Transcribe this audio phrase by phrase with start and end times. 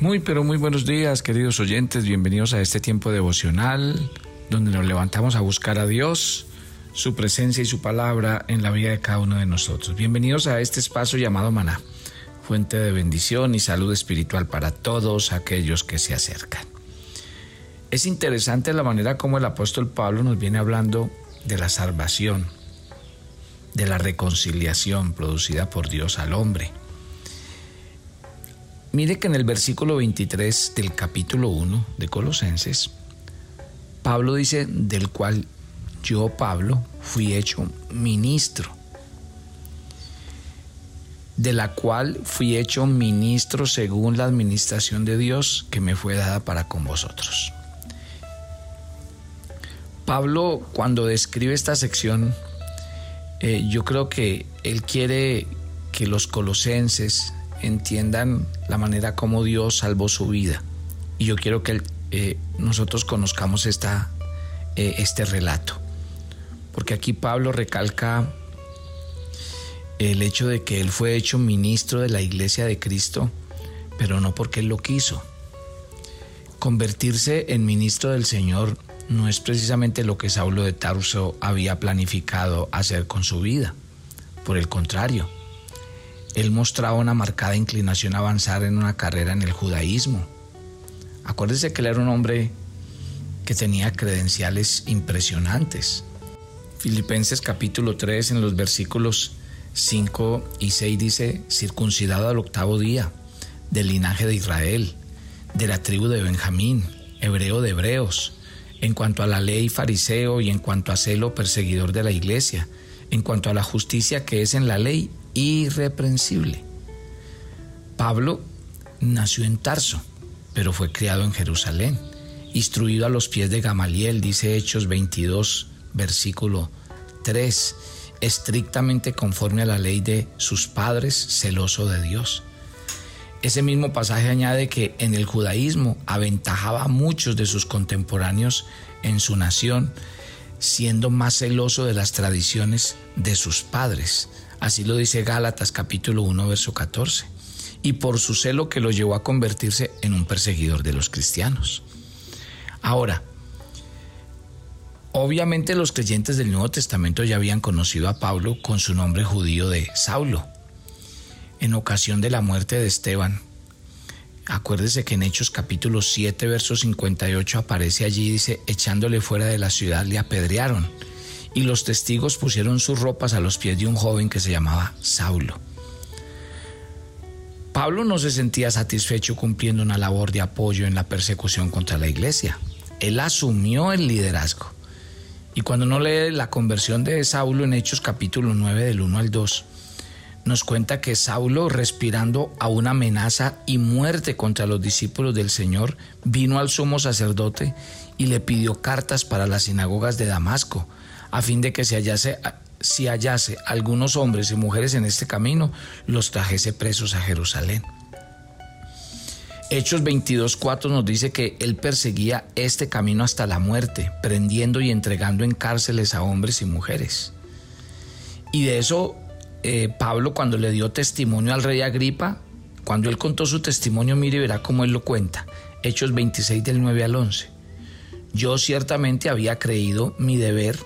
[0.00, 2.04] Muy, pero muy buenos días, queridos oyentes.
[2.04, 4.10] Bienvenidos a este tiempo devocional
[4.50, 6.46] donde nos levantamos a buscar a Dios,
[6.92, 9.94] su presencia y su palabra en la vida de cada uno de nosotros.
[9.94, 11.80] Bienvenidos a este espacio llamado Maná,
[12.42, 16.66] fuente de bendición y salud espiritual para todos aquellos que se acercan.
[17.92, 21.08] Es interesante la manera como el apóstol Pablo nos viene hablando
[21.44, 22.46] de la salvación,
[23.74, 26.72] de la reconciliación producida por Dios al hombre
[28.94, 32.92] Mire que en el versículo 23 del capítulo 1 de Colosenses,
[34.04, 35.46] Pablo dice, del cual
[36.04, 38.70] yo, Pablo, fui hecho ministro,
[41.36, 46.38] de la cual fui hecho ministro según la administración de Dios que me fue dada
[46.38, 47.52] para con vosotros.
[50.04, 52.32] Pablo, cuando describe esta sección,
[53.40, 55.48] eh, yo creo que él quiere
[55.90, 57.32] que los colosenses
[57.62, 60.62] entiendan la manera como Dios salvó su vida.
[61.18, 64.10] Y yo quiero que eh, nosotros conozcamos esta,
[64.76, 65.80] eh, este relato.
[66.72, 68.32] Porque aquí Pablo recalca
[69.98, 73.30] el hecho de que él fue hecho ministro de la iglesia de Cristo,
[73.98, 75.22] pero no porque él lo quiso.
[76.58, 78.76] Convertirse en ministro del Señor
[79.08, 83.74] no es precisamente lo que Saulo de Tarso había planificado hacer con su vida.
[84.44, 85.28] Por el contrario,
[86.34, 90.24] él mostraba una marcada inclinación a avanzar en una carrera en el judaísmo.
[91.24, 92.50] Acuérdese que él era un hombre
[93.44, 96.04] que tenía credenciales impresionantes.
[96.78, 99.32] Filipenses capítulo 3 en los versículos
[99.74, 103.12] 5 y 6 dice, circuncidado al octavo día,
[103.70, 104.94] del linaje de Israel,
[105.54, 106.84] de la tribu de Benjamín,
[107.20, 108.34] hebreo de hebreos,
[108.80, 112.68] en cuanto a la ley fariseo y en cuanto a celo perseguidor de la iglesia,
[113.10, 116.64] en cuanto a la justicia que es en la ley, irreprensible.
[117.96, 118.40] Pablo
[119.00, 120.00] nació en Tarso,
[120.54, 121.98] pero fue criado en Jerusalén,
[122.52, 126.70] instruido a los pies de Gamaliel, dice Hechos 22, versículo
[127.24, 127.76] 3,
[128.20, 132.42] estrictamente conforme a la ley de sus padres, celoso de Dios.
[133.42, 138.64] Ese mismo pasaje añade que en el judaísmo aventajaba a muchos de sus contemporáneos
[139.02, 139.92] en su nación,
[140.58, 144.30] siendo más celoso de las tradiciones de sus padres,
[144.64, 147.26] Así lo dice Gálatas capítulo 1, verso 14.
[147.82, 151.82] Y por su celo que lo llevó a convertirse en un perseguidor de los cristianos.
[152.80, 153.22] Ahora,
[155.12, 159.68] obviamente los creyentes del Nuevo Testamento ya habían conocido a Pablo con su nombre judío
[159.68, 160.46] de Saulo.
[161.60, 163.42] En ocasión de la muerte de Esteban,
[164.46, 169.68] Acuérdese que en Hechos capítulo 7, verso 58 aparece allí, dice, echándole fuera de la
[169.68, 170.86] ciudad le apedrearon
[171.54, 174.92] y los testigos pusieron sus ropas a los pies de un joven que se llamaba
[175.00, 175.58] Saulo.
[177.72, 182.06] Pablo no se sentía satisfecho cumpliendo una labor de apoyo en la persecución contra la
[182.06, 182.58] iglesia.
[183.00, 184.70] Él asumió el liderazgo.
[185.56, 189.30] Y cuando uno lee la conversión de Saulo en Hechos capítulo 9 del 1 al
[189.30, 189.64] 2,
[190.44, 195.96] nos cuenta que Saulo, respirando a una amenaza y muerte contra los discípulos del Señor,
[196.24, 197.74] vino al sumo sacerdote
[198.18, 200.86] y le pidió cartas para las sinagogas de Damasco,
[201.34, 202.38] a fin de que si hallase,
[202.78, 205.72] si hallase algunos hombres y mujeres en este camino,
[206.06, 207.82] los trajese presos a Jerusalén.
[209.68, 215.42] Hechos 22.4 nos dice que él perseguía este camino hasta la muerte, prendiendo y entregando
[215.42, 217.32] en cárceles a hombres y mujeres.
[218.52, 219.16] Y de eso
[219.64, 222.38] eh, Pablo cuando le dio testimonio al rey Agripa,
[222.84, 225.46] cuando él contó su testimonio, mire verá cómo él lo cuenta.
[225.82, 227.48] Hechos 26 del 9 al 11.
[228.32, 230.78] Yo ciertamente había creído mi deber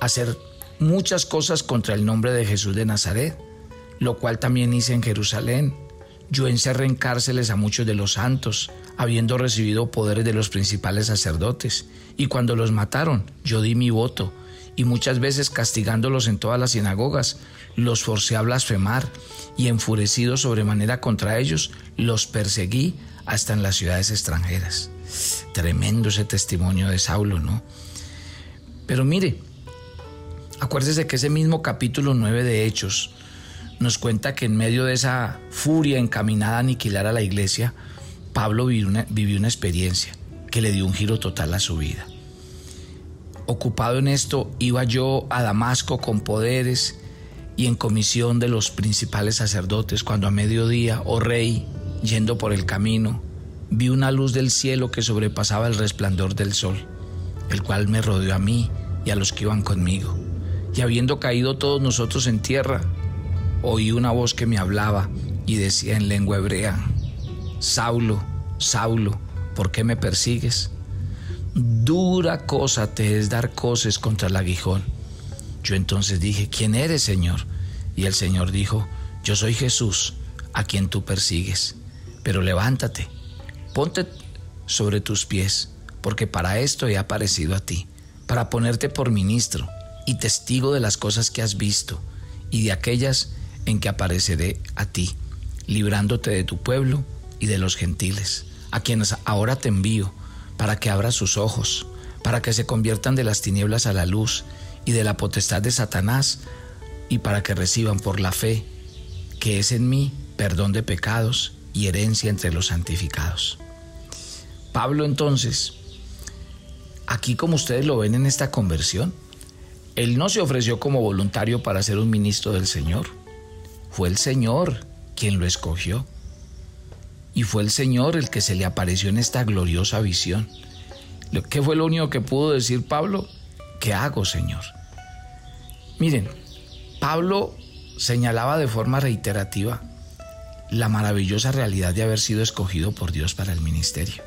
[0.00, 0.36] hacer
[0.78, 3.38] muchas cosas contra el nombre de Jesús de Nazaret,
[3.98, 5.74] lo cual también hice en Jerusalén.
[6.30, 11.06] Yo encerré en cárceles a muchos de los santos, habiendo recibido poderes de los principales
[11.06, 11.86] sacerdotes,
[12.16, 14.32] y cuando los mataron, yo di mi voto,
[14.74, 17.38] y muchas veces castigándolos en todas las sinagogas,
[17.76, 19.08] los forcé a blasfemar,
[19.56, 22.94] y enfurecido sobremanera contra ellos, los perseguí
[23.24, 24.90] hasta en las ciudades extranjeras.
[25.52, 27.62] Tremendo ese testimonio de Saulo, ¿no?
[28.86, 29.38] Pero mire,
[30.58, 33.10] Acuérdese que ese mismo capítulo 9 de Hechos
[33.78, 37.74] nos cuenta que en medio de esa furia encaminada a aniquilar a la iglesia,
[38.32, 40.14] Pablo vivió una, vivió una experiencia
[40.50, 42.06] que le dio un giro total a su vida.
[43.44, 46.98] Ocupado en esto, iba yo a Damasco con poderes
[47.58, 51.66] y en comisión de los principales sacerdotes, cuando a mediodía, oh rey,
[52.02, 53.22] yendo por el camino,
[53.70, 56.86] vi una luz del cielo que sobrepasaba el resplandor del sol,
[57.50, 58.70] el cual me rodeó a mí
[59.04, 60.25] y a los que iban conmigo
[60.76, 62.82] y habiendo caído todos nosotros en tierra,
[63.62, 65.08] oí una voz que me hablaba
[65.46, 66.78] y decía en lengua hebrea,
[67.60, 68.22] Saulo,
[68.58, 69.18] Saulo,
[69.54, 70.70] ¿por qué me persigues?
[71.54, 74.84] Dura cosa te es dar coces contra el aguijón.
[75.64, 77.46] Yo entonces dije, ¿quién eres, Señor?
[77.96, 78.86] Y el Señor dijo,
[79.24, 80.12] yo soy Jesús,
[80.52, 81.76] a quien tú persigues.
[82.22, 83.08] Pero levántate,
[83.72, 84.06] ponte
[84.66, 85.70] sobre tus pies,
[86.02, 87.86] porque para esto he aparecido a ti,
[88.26, 89.66] para ponerte por ministro
[90.06, 92.00] y testigo de las cosas que has visto
[92.50, 93.32] y de aquellas
[93.66, 95.14] en que apareceré a ti,
[95.66, 97.04] librándote de tu pueblo
[97.40, 100.14] y de los gentiles, a quienes ahora te envío,
[100.56, 101.86] para que abras sus ojos,
[102.22, 104.44] para que se conviertan de las tinieblas a la luz
[104.84, 106.38] y de la potestad de Satanás,
[107.08, 108.64] y para que reciban por la fe
[109.40, 113.58] que es en mí perdón de pecados y herencia entre los santificados.
[114.72, 115.74] Pablo entonces,
[117.06, 119.14] aquí como ustedes lo ven en esta conversión,
[119.96, 123.06] él no se ofreció como voluntario para ser un ministro del Señor.
[123.90, 126.06] Fue el Señor quien lo escogió.
[127.34, 130.48] Y fue el Señor el que se le apareció en esta gloriosa visión.
[131.48, 133.26] ¿Qué fue lo único que pudo decir Pablo?
[133.80, 134.62] ¿Qué hago, Señor?
[135.98, 136.28] Miren,
[137.00, 137.56] Pablo
[137.98, 139.82] señalaba de forma reiterativa
[140.70, 144.22] la maravillosa realidad de haber sido escogido por Dios para el ministerio.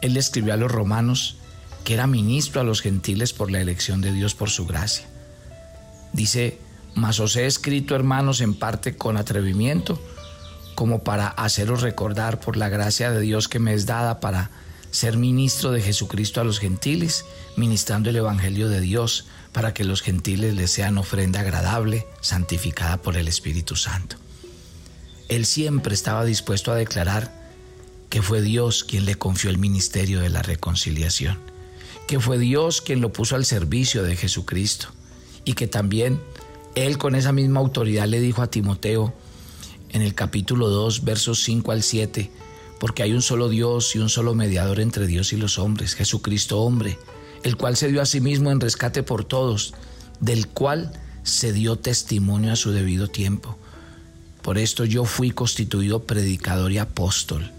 [0.00, 1.36] Él escribió a los romanos
[1.84, 5.06] que era ministro a los gentiles por la elección de Dios por su gracia.
[6.12, 6.58] Dice,
[6.94, 10.02] mas os he escrito hermanos en parte con atrevimiento,
[10.74, 14.50] como para haceros recordar por la gracia de Dios que me es dada para
[14.90, 17.24] ser ministro de Jesucristo a los gentiles,
[17.56, 23.16] ministrando el Evangelio de Dios, para que los gentiles les sean ofrenda agradable, santificada por
[23.16, 24.16] el Espíritu Santo.
[25.28, 27.32] Él siempre estaba dispuesto a declarar
[28.08, 31.47] que fue Dios quien le confió el ministerio de la reconciliación
[32.08, 34.88] que fue Dios quien lo puso al servicio de Jesucristo
[35.44, 36.18] y que también
[36.74, 39.12] Él con esa misma autoridad le dijo a Timoteo
[39.90, 42.30] en el capítulo 2, versos 5 al 7,
[42.80, 46.60] porque hay un solo Dios y un solo mediador entre Dios y los hombres, Jesucristo
[46.60, 46.98] hombre,
[47.42, 49.74] el cual se dio a sí mismo en rescate por todos,
[50.18, 50.92] del cual
[51.24, 53.58] se dio testimonio a su debido tiempo.
[54.40, 57.52] Por esto yo fui constituido predicador y apóstol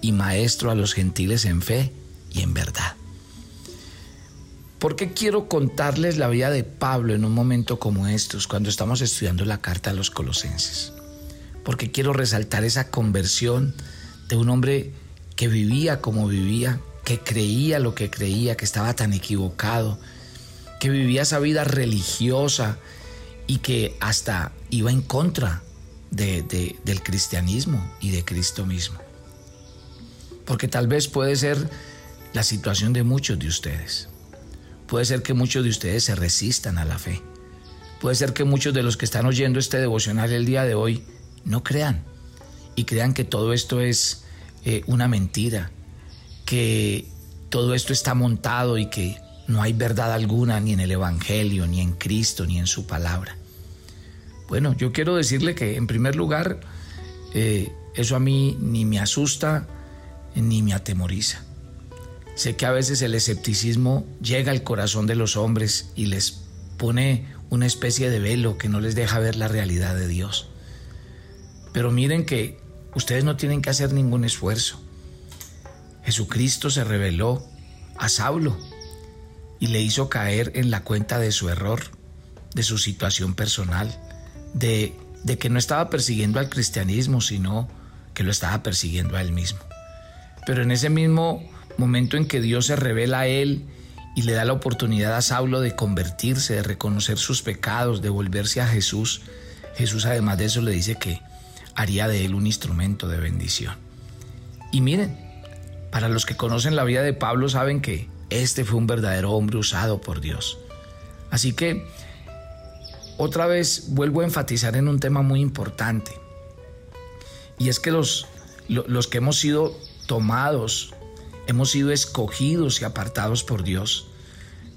[0.00, 1.92] y maestro a los gentiles en fe
[2.32, 2.94] y en verdad.
[4.80, 9.02] ¿Por qué quiero contarles la vida de Pablo en un momento como estos, cuando estamos
[9.02, 10.94] estudiando la carta a los colosenses?
[11.64, 13.74] Porque quiero resaltar esa conversión
[14.28, 14.94] de un hombre
[15.36, 20.00] que vivía como vivía, que creía lo que creía, que estaba tan equivocado,
[20.80, 22.78] que vivía esa vida religiosa
[23.46, 25.62] y que hasta iba en contra
[26.10, 28.98] del cristianismo y de Cristo mismo.
[30.46, 31.68] Porque tal vez puede ser
[32.32, 34.09] la situación de muchos de ustedes.
[34.90, 37.22] Puede ser que muchos de ustedes se resistan a la fe.
[38.00, 41.04] Puede ser que muchos de los que están oyendo este devocional el día de hoy
[41.44, 42.02] no crean
[42.74, 44.24] y crean que todo esto es
[44.64, 45.70] eh, una mentira,
[46.44, 47.06] que
[47.50, 49.16] todo esto está montado y que
[49.46, 53.36] no hay verdad alguna ni en el Evangelio, ni en Cristo, ni en su palabra.
[54.48, 56.58] Bueno, yo quiero decirle que en primer lugar,
[57.32, 59.68] eh, eso a mí ni me asusta
[60.34, 61.44] ni me atemoriza.
[62.40, 66.40] Sé que a veces el escepticismo llega al corazón de los hombres y les
[66.78, 70.48] pone una especie de velo que no les deja ver la realidad de Dios.
[71.74, 72.58] Pero miren que
[72.94, 74.80] ustedes no tienen que hacer ningún esfuerzo.
[76.02, 77.46] Jesucristo se reveló
[77.98, 78.56] a Saulo
[79.58, 81.82] y le hizo caer en la cuenta de su error,
[82.54, 83.94] de su situación personal,
[84.54, 84.94] de,
[85.24, 87.68] de que no estaba persiguiendo al cristianismo, sino
[88.14, 89.60] que lo estaba persiguiendo a él mismo.
[90.46, 93.64] Pero en ese mismo momento en que Dios se revela a él
[94.14, 98.60] y le da la oportunidad a Saulo de convertirse, de reconocer sus pecados, de volverse
[98.60, 99.22] a Jesús,
[99.76, 101.20] Jesús además de eso le dice que
[101.74, 103.76] haría de él un instrumento de bendición.
[104.72, 105.16] Y miren,
[105.90, 109.58] para los que conocen la vida de Pablo saben que este fue un verdadero hombre
[109.58, 110.58] usado por Dios.
[111.30, 111.86] Así que,
[113.16, 116.12] otra vez vuelvo a enfatizar en un tema muy importante.
[117.58, 118.26] Y es que los,
[118.68, 120.94] los que hemos sido tomados
[121.50, 124.06] hemos sido escogidos y apartados por Dios,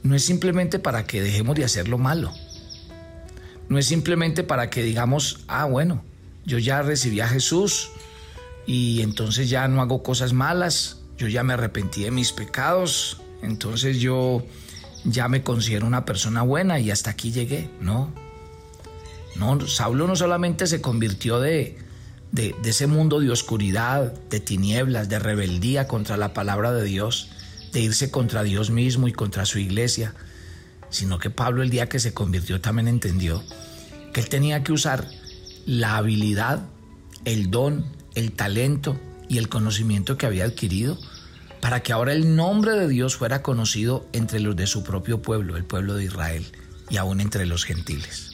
[0.03, 2.32] no es simplemente para que dejemos de hacer lo malo.
[3.70, 6.03] No es simplemente para que digamos, ah, bueno,
[6.46, 7.89] yo ya recibí a Jesús
[8.68, 14.00] y entonces ya no hago cosas malas, yo ya me arrepentí de mis pecados, entonces
[14.00, 14.46] yo
[15.06, 17.70] ya me considero una persona buena y hasta aquí llegué.
[17.80, 18.12] No,
[19.36, 21.39] no, Saulo no solamente se convirtió
[22.34, 27.30] de, ese mundo de oscuridad, de tinieblas, de rebeldía contra la palabra de Dios,
[27.72, 30.16] de irse contra Dios mismo y contra su iglesia,
[30.90, 33.44] sino que Pablo el día que se convirtió también entendió
[34.13, 35.08] que él tenía que usar
[35.68, 36.63] la habilidad,
[37.24, 37.86] el don,
[38.16, 39.00] el talento
[39.30, 40.98] y el conocimiento que había adquirido
[41.62, 45.56] para que ahora el nombre de Dios fuera conocido entre los de su propio pueblo,
[45.56, 46.46] el pueblo de Israel,
[46.90, 48.32] y aún entre los gentiles.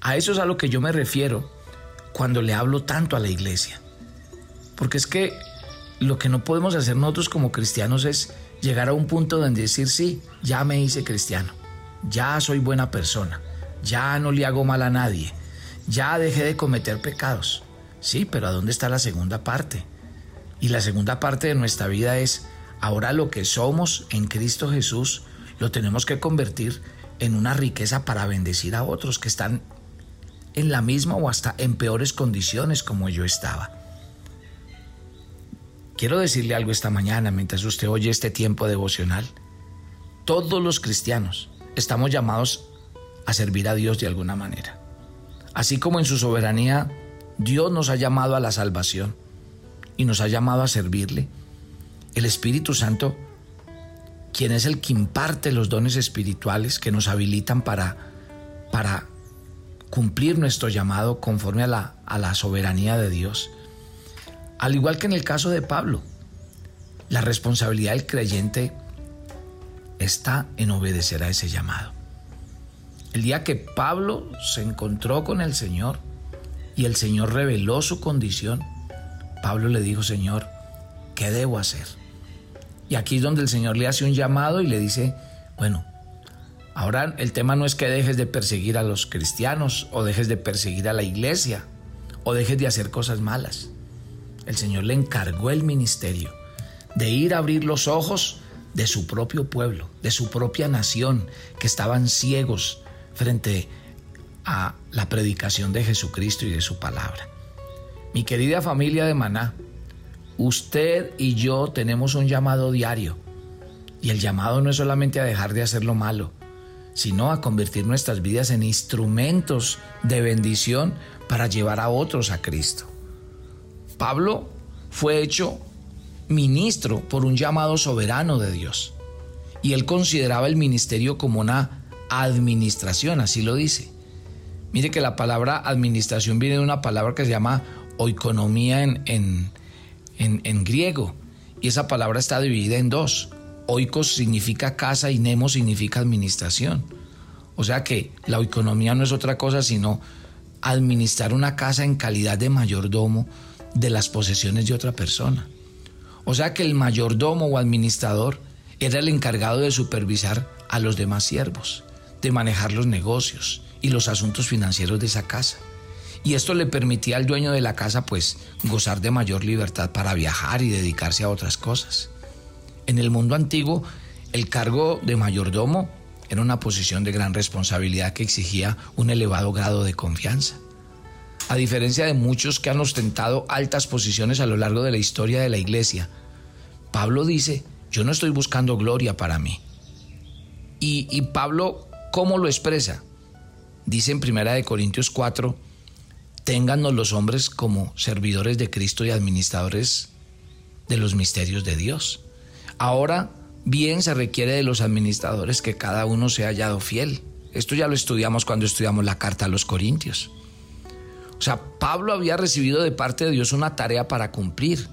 [0.00, 1.61] A eso es a lo que yo me refiero
[2.12, 3.80] cuando le hablo tanto a la iglesia.
[4.76, 5.32] Porque es que
[6.00, 9.88] lo que no podemos hacer nosotros como cristianos es llegar a un punto donde decir,
[9.88, 11.52] sí, ya me hice cristiano,
[12.08, 13.40] ya soy buena persona,
[13.82, 15.32] ya no le hago mal a nadie,
[15.86, 17.62] ya dejé de cometer pecados.
[18.00, 19.84] Sí, pero ¿a dónde está la segunda parte?
[20.60, 22.46] Y la segunda parte de nuestra vida es,
[22.80, 25.22] ahora lo que somos en Cristo Jesús,
[25.58, 26.82] lo tenemos que convertir
[27.20, 29.62] en una riqueza para bendecir a otros que están
[30.54, 33.70] en la misma o hasta en peores condiciones como yo estaba.
[35.96, 39.24] Quiero decirle algo esta mañana mientras usted oye este tiempo devocional.
[40.24, 42.68] Todos los cristianos estamos llamados
[43.26, 44.80] a servir a Dios de alguna manera.
[45.54, 46.90] Así como en su soberanía
[47.38, 49.14] Dios nos ha llamado a la salvación
[49.96, 51.28] y nos ha llamado a servirle,
[52.14, 53.16] el Espíritu Santo,
[54.32, 57.96] quien es el que imparte los dones espirituales que nos habilitan para,
[58.70, 59.06] para
[59.92, 63.50] cumplir nuestro llamado conforme a la, a la soberanía de Dios.
[64.58, 66.00] Al igual que en el caso de Pablo,
[67.10, 68.72] la responsabilidad del creyente
[69.98, 71.92] está en obedecer a ese llamado.
[73.12, 75.98] El día que Pablo se encontró con el Señor
[76.74, 78.62] y el Señor reveló su condición,
[79.42, 80.46] Pablo le dijo, Señor,
[81.14, 81.84] ¿qué debo hacer?
[82.88, 85.14] Y aquí es donde el Señor le hace un llamado y le dice,
[85.58, 85.84] bueno,
[86.74, 90.36] Ahora el tema no es que dejes de perseguir a los cristianos o dejes de
[90.36, 91.64] perseguir a la iglesia
[92.24, 93.68] o dejes de hacer cosas malas.
[94.46, 96.32] El Señor le encargó el ministerio
[96.94, 98.40] de ir a abrir los ojos
[98.74, 101.26] de su propio pueblo, de su propia nación,
[101.58, 102.80] que estaban ciegos
[103.14, 103.68] frente
[104.44, 107.28] a la predicación de Jesucristo y de su palabra.
[108.14, 109.54] Mi querida familia de Maná,
[110.38, 113.16] usted y yo tenemos un llamado diario.
[114.00, 116.32] Y el llamado no es solamente a dejar de hacer lo malo,
[116.94, 120.94] sino a convertir nuestras vidas en instrumentos de bendición
[121.28, 122.84] para llevar a otros a Cristo.
[123.98, 124.48] Pablo
[124.90, 125.58] fue hecho
[126.28, 128.94] ministro por un llamado soberano de Dios
[129.62, 133.88] y él consideraba el ministerio como una administración, así lo dice.
[134.72, 137.62] Mire que la palabra administración viene de una palabra que se llama
[137.98, 139.52] oikonomía en, en,
[140.18, 141.14] en griego
[141.60, 143.30] y esa palabra está dividida en dos
[143.66, 146.84] Oikos significa casa y Nemo significa administración.
[147.56, 150.00] O sea que la economía no es otra cosa sino
[150.62, 153.26] administrar una casa en calidad de mayordomo
[153.74, 155.46] de las posesiones de otra persona.
[156.24, 158.40] O sea que el mayordomo o administrador
[158.78, 161.84] era el encargado de supervisar a los demás siervos,
[162.20, 165.58] de manejar los negocios y los asuntos financieros de esa casa.
[166.24, 170.14] Y esto le permitía al dueño de la casa pues gozar de mayor libertad para
[170.14, 172.11] viajar y dedicarse a otras cosas.
[172.92, 173.82] En el mundo antiguo,
[174.34, 175.88] el cargo de mayordomo
[176.28, 180.56] era una posición de gran responsabilidad que exigía un elevado grado de confianza.
[181.48, 185.40] A diferencia de muchos que han ostentado altas posiciones a lo largo de la historia
[185.40, 186.10] de la iglesia,
[186.90, 189.60] Pablo dice, yo no estoy buscando gloria para mí.
[190.78, 193.02] Y, Pablo, ¿cómo lo expresa?
[193.86, 195.56] Dice en 1 Corintios 4,
[196.44, 200.10] téngannos los hombres como servidores de Cristo y administradores
[200.88, 202.20] de los misterios de Dios.
[202.82, 203.30] Ahora
[203.64, 207.22] bien se requiere de los administradores que cada uno se haya hallado fiel.
[207.52, 210.32] Esto ya lo estudiamos cuando estudiamos la carta a los Corintios.
[211.38, 214.88] O sea, Pablo había recibido de parte de Dios una tarea para cumplir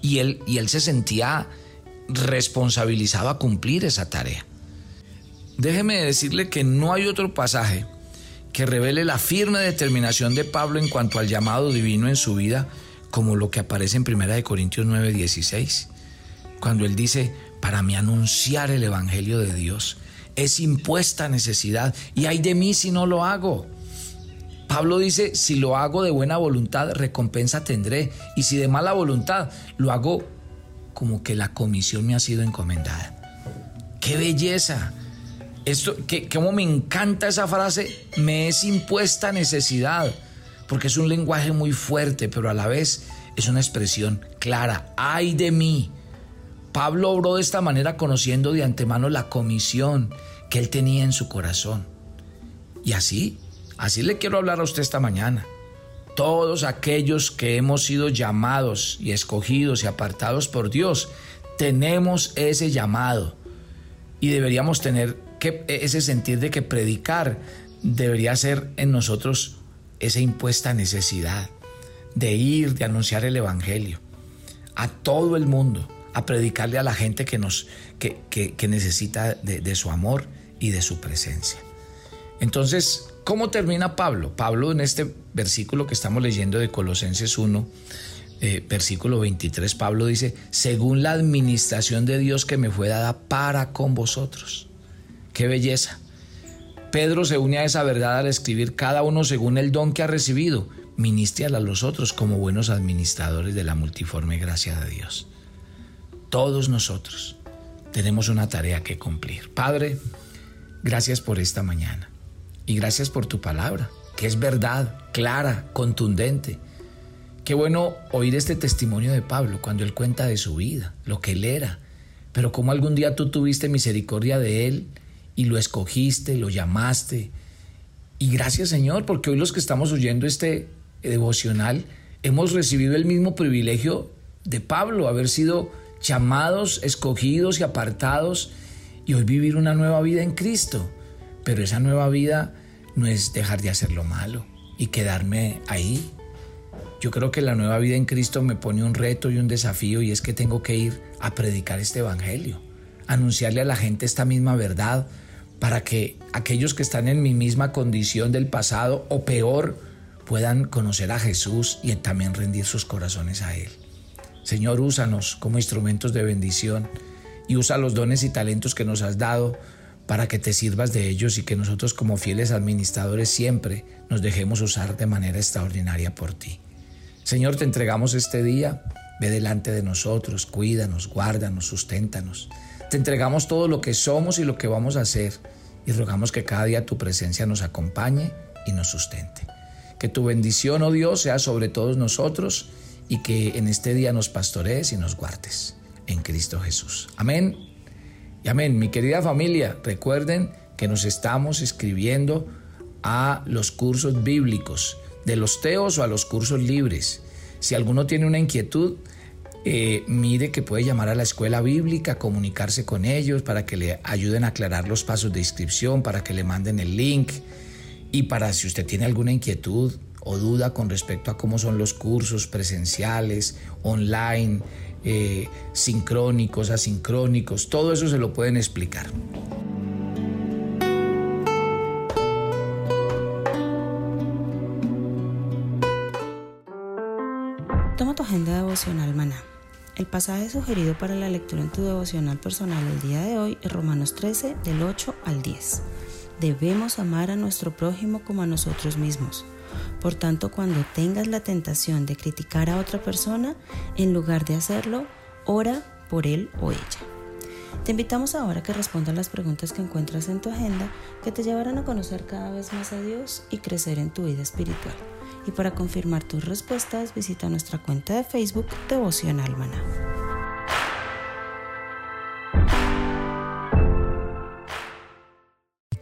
[0.00, 1.46] y él, y él se sentía
[2.08, 4.46] responsabilizado a cumplir esa tarea.
[5.58, 7.84] Déjeme decirle que no hay otro pasaje
[8.54, 12.68] que revele la firme determinación de Pablo en cuanto al llamado divino en su vida
[13.10, 15.88] como lo que aparece en 1 Corintios 9:16
[16.64, 17.30] cuando él dice,
[17.60, 19.98] para mí anunciar el Evangelio de Dios
[20.34, 23.66] es impuesta necesidad y hay de mí si no lo hago.
[24.66, 29.50] Pablo dice, si lo hago de buena voluntad, recompensa tendré, y si de mala voluntad,
[29.76, 30.26] lo hago
[30.94, 33.14] como que la comisión me ha sido encomendada.
[34.00, 34.94] ¡Qué belleza!
[35.66, 40.10] Esto, que, como me encanta esa frase, me es impuesta necesidad,
[40.66, 43.04] porque es un lenguaje muy fuerte, pero a la vez
[43.36, 44.94] es una expresión clara.
[44.96, 45.90] ¡Ay de mí!
[46.74, 50.12] Pablo obró de esta manera conociendo de antemano la comisión
[50.50, 51.86] que él tenía en su corazón.
[52.84, 53.38] Y así,
[53.76, 55.46] así le quiero hablar a usted esta mañana.
[56.16, 61.10] Todos aquellos que hemos sido llamados y escogidos y apartados por Dios,
[61.58, 63.36] tenemos ese llamado
[64.18, 67.38] y deberíamos tener que, ese sentir de que predicar
[67.84, 69.58] debería ser en nosotros
[70.00, 71.50] esa impuesta necesidad
[72.16, 74.00] de ir, de anunciar el Evangelio.
[74.74, 77.66] a todo el mundo, a predicarle a la gente que, nos,
[77.98, 80.26] que, que, necesita de, su amor
[80.60, 81.58] y de su presencia.
[82.40, 84.34] Entonces, ¿cómo termina Pablo?
[84.36, 87.68] Pablo en este versículo que estamos leyendo de Colosenses 1,
[88.40, 93.72] eh, versículo 23, Pablo dice, según la administración de Dios que me fue dada para
[93.72, 94.68] con vosotros.
[95.32, 95.98] Qué belleza.
[96.92, 100.06] Pedro se une a esa verdad al escribir cada uno según el don que ha
[100.06, 105.26] recibido, ministre a los otros como buenos administradores de la multiforme gracia de Dios.
[106.30, 107.36] Todos nosotros
[107.92, 109.52] tenemos una tarea que cumplir.
[109.54, 109.98] Padre,
[110.82, 112.10] gracias por esta mañana
[112.66, 116.58] y gracias por tu palabra, que es verdad, clara, contundente
[117.44, 121.32] Qué bueno oír este testimonio de Pablo cuando él cuenta de su vida, lo que
[121.32, 121.78] él era,
[122.32, 124.86] pero cómo algún día tú tuviste misericordia de él
[125.36, 127.32] y lo escogiste, lo llamaste.
[128.18, 130.68] Y gracias Señor, porque hoy los que estamos oyendo este
[131.02, 131.84] devocional
[132.22, 134.10] hemos recibido el mismo privilegio
[134.44, 135.70] de Pablo, haber sido
[136.04, 138.52] llamados, escogidos y apartados
[139.06, 140.88] y hoy vivir una nueva vida en Cristo.
[141.44, 142.54] Pero esa nueva vida
[142.94, 144.46] no es dejar de hacer lo malo
[144.78, 146.10] y quedarme ahí,
[147.04, 150.00] yo creo que la nueva vida en Cristo me pone un reto y un desafío
[150.00, 152.62] y es que tengo que ir a predicar este Evangelio,
[153.06, 155.06] anunciarle a la gente esta misma verdad
[155.58, 159.78] para que aquellos que están en mi misma condición del pasado o peor
[160.24, 163.68] puedan conocer a Jesús y también rendir sus corazones a Él.
[164.44, 166.88] Señor, úsanos como instrumentos de bendición
[167.48, 169.58] y usa los dones y talentos que nos has dado
[170.06, 174.60] para que te sirvas de ellos y que nosotros como fieles administradores siempre nos dejemos
[174.60, 176.60] usar de manera extraordinaria por ti.
[177.22, 178.84] Señor, te entregamos este día.
[179.18, 182.50] Ve delante de nosotros, cuídanos, guárdanos, susténtanos.
[182.90, 185.32] Te entregamos todo lo que somos y lo que vamos a hacer
[185.86, 188.32] y rogamos que cada día tu presencia nos acompañe
[188.66, 189.46] y nos sustente.
[189.98, 192.68] Que tu bendición, oh Dios, sea sobre todos nosotros
[193.08, 195.76] y que en este día nos pastorees y nos guardes.
[196.06, 197.08] En Cristo Jesús.
[197.16, 197.56] Amén.
[198.42, 198.78] Y amén.
[198.78, 202.46] Mi querida familia, recuerden que nos estamos escribiendo
[203.02, 207.22] a los cursos bíblicos de los teos o a los cursos libres.
[207.60, 208.96] Si alguno tiene una inquietud,
[209.64, 214.00] eh, mire que puede llamar a la escuela bíblica, comunicarse con ellos para que le
[214.04, 217.32] ayuden a aclarar los pasos de inscripción, para que le manden el link
[218.12, 221.94] y para si usted tiene alguna inquietud o duda con respecto a cómo son los
[221.94, 224.60] cursos presenciales, online,
[225.04, 229.06] eh, sincrónicos, asincrónicos, todo eso se lo pueden explicar.
[237.96, 239.42] Toma tu agenda devocional maná.
[239.96, 243.70] El pasaje sugerido para la lectura en tu devocional personal el día de hoy es
[243.70, 245.82] Romanos 13 del 8 al 10.
[246.40, 249.44] Debemos amar a nuestro prójimo como a nosotros mismos.
[250.00, 253.54] Por tanto, cuando tengas la tentación de criticar a otra persona,
[253.96, 255.06] en lugar de hacerlo,
[255.46, 256.80] ora por él o ella.
[257.84, 260.90] Te invitamos ahora a que respondas las preguntas que encuentras en tu agenda
[261.22, 264.42] que te llevarán a conocer cada vez más a Dios y crecer en tu vida
[264.42, 264.94] espiritual
[265.46, 270.13] y para confirmar tus respuestas visita nuestra cuenta de Facebook Devocional Maná.